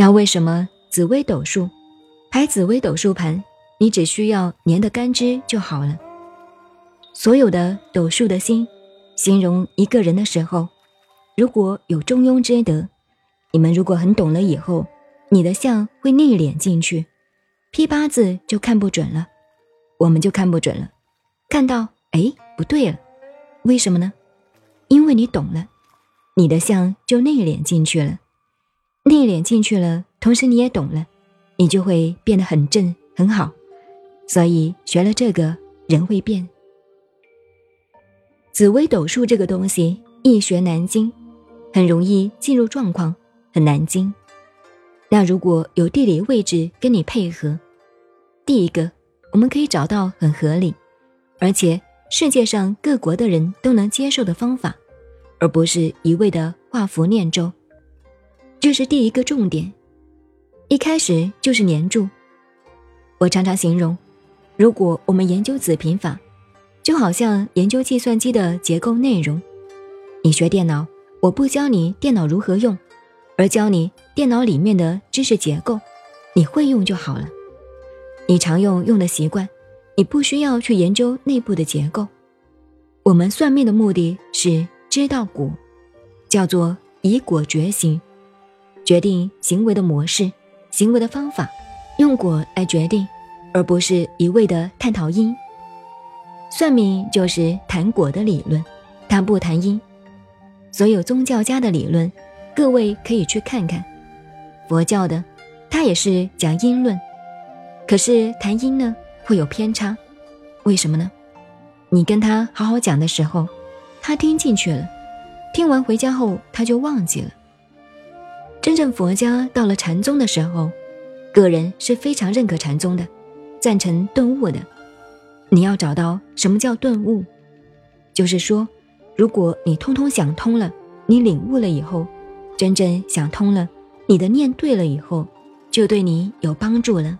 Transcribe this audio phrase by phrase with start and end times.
[0.00, 1.68] 那为什么紫微斗数
[2.30, 3.42] 排紫微斗数盘，
[3.80, 5.98] 你只需要年的干支就好了？
[7.12, 8.64] 所有的斗数的星，
[9.16, 10.68] 形容一个人的时候，
[11.36, 12.88] 如果有中庸之德，
[13.50, 14.86] 你们如果很懂了以后，
[15.30, 17.04] 你的相会内敛进去，
[17.72, 19.26] 批八字就看不准了，
[19.98, 20.92] 我们就看不准了，
[21.48, 22.96] 看到哎不对了，
[23.64, 24.12] 为什么呢？
[24.86, 25.66] 因为你懂了，
[26.36, 28.20] 你的相就内敛进去了。
[29.08, 31.06] 内敛进去了，同时你也懂了，
[31.56, 33.50] 你就会变得很正很好。
[34.26, 35.56] 所以学了这个
[35.88, 36.46] 人会变。
[38.52, 41.10] 紫微斗数这个东西易学难精，
[41.72, 43.14] 很容易进入状况，
[43.54, 44.12] 很难精。
[45.08, 47.58] 那如果有地理位置跟你配合，
[48.44, 48.90] 第一个
[49.32, 50.74] 我们可以找到很合理，
[51.38, 54.76] 而且世界上各国的人都能接受的方法，
[55.38, 57.50] 而不是一味的画符念咒。
[58.60, 59.72] 这是第一个重点，
[60.66, 62.08] 一开始就是黏住。
[63.18, 63.96] 我常常形容，
[64.56, 66.18] 如果我们研究子平法，
[66.82, 69.40] 就好像研究计算机的结构内容。
[70.24, 70.84] 你学电脑，
[71.20, 72.76] 我不教你电脑如何用，
[73.36, 75.78] 而教你电脑里面的知识结构，
[76.34, 77.28] 你会用就好了。
[78.26, 79.48] 你常用用的习惯，
[79.96, 82.08] 你不需要去研究内部的结构。
[83.04, 85.48] 我们算命的目的是知道果，
[86.28, 88.00] 叫做以果觉行。
[88.88, 90.32] 决定行为的模式、
[90.70, 91.46] 行为的方法，
[91.98, 93.06] 用果来决定，
[93.52, 95.36] 而不是一味的探讨因。
[96.50, 98.64] 算命就是谈果的理论，
[99.06, 99.78] 它不谈因。
[100.72, 102.10] 所有宗教家的理论，
[102.56, 103.84] 各位可以去看看。
[104.70, 105.22] 佛教的，
[105.68, 106.98] 他也是讲因论，
[107.86, 109.94] 可是谈因呢会有偏差，
[110.62, 111.10] 为什么呢？
[111.90, 113.46] 你跟他好好讲的时候，
[114.00, 114.88] 他听进去了，
[115.52, 117.28] 听完回家后他就忘记了。
[118.68, 120.70] 真正佛家到了禅宗的时候，
[121.32, 123.08] 个人是非常认可禅宗的，
[123.58, 124.60] 赞成顿悟的。
[125.48, 127.24] 你要找到什么叫顿悟，
[128.12, 128.68] 就是说，
[129.16, 130.70] 如果你通通想通了，
[131.06, 132.06] 你领悟了以后，
[132.58, 133.66] 真正想通了，
[134.06, 135.26] 你的念对了以后，
[135.70, 137.18] 就对你有帮助了。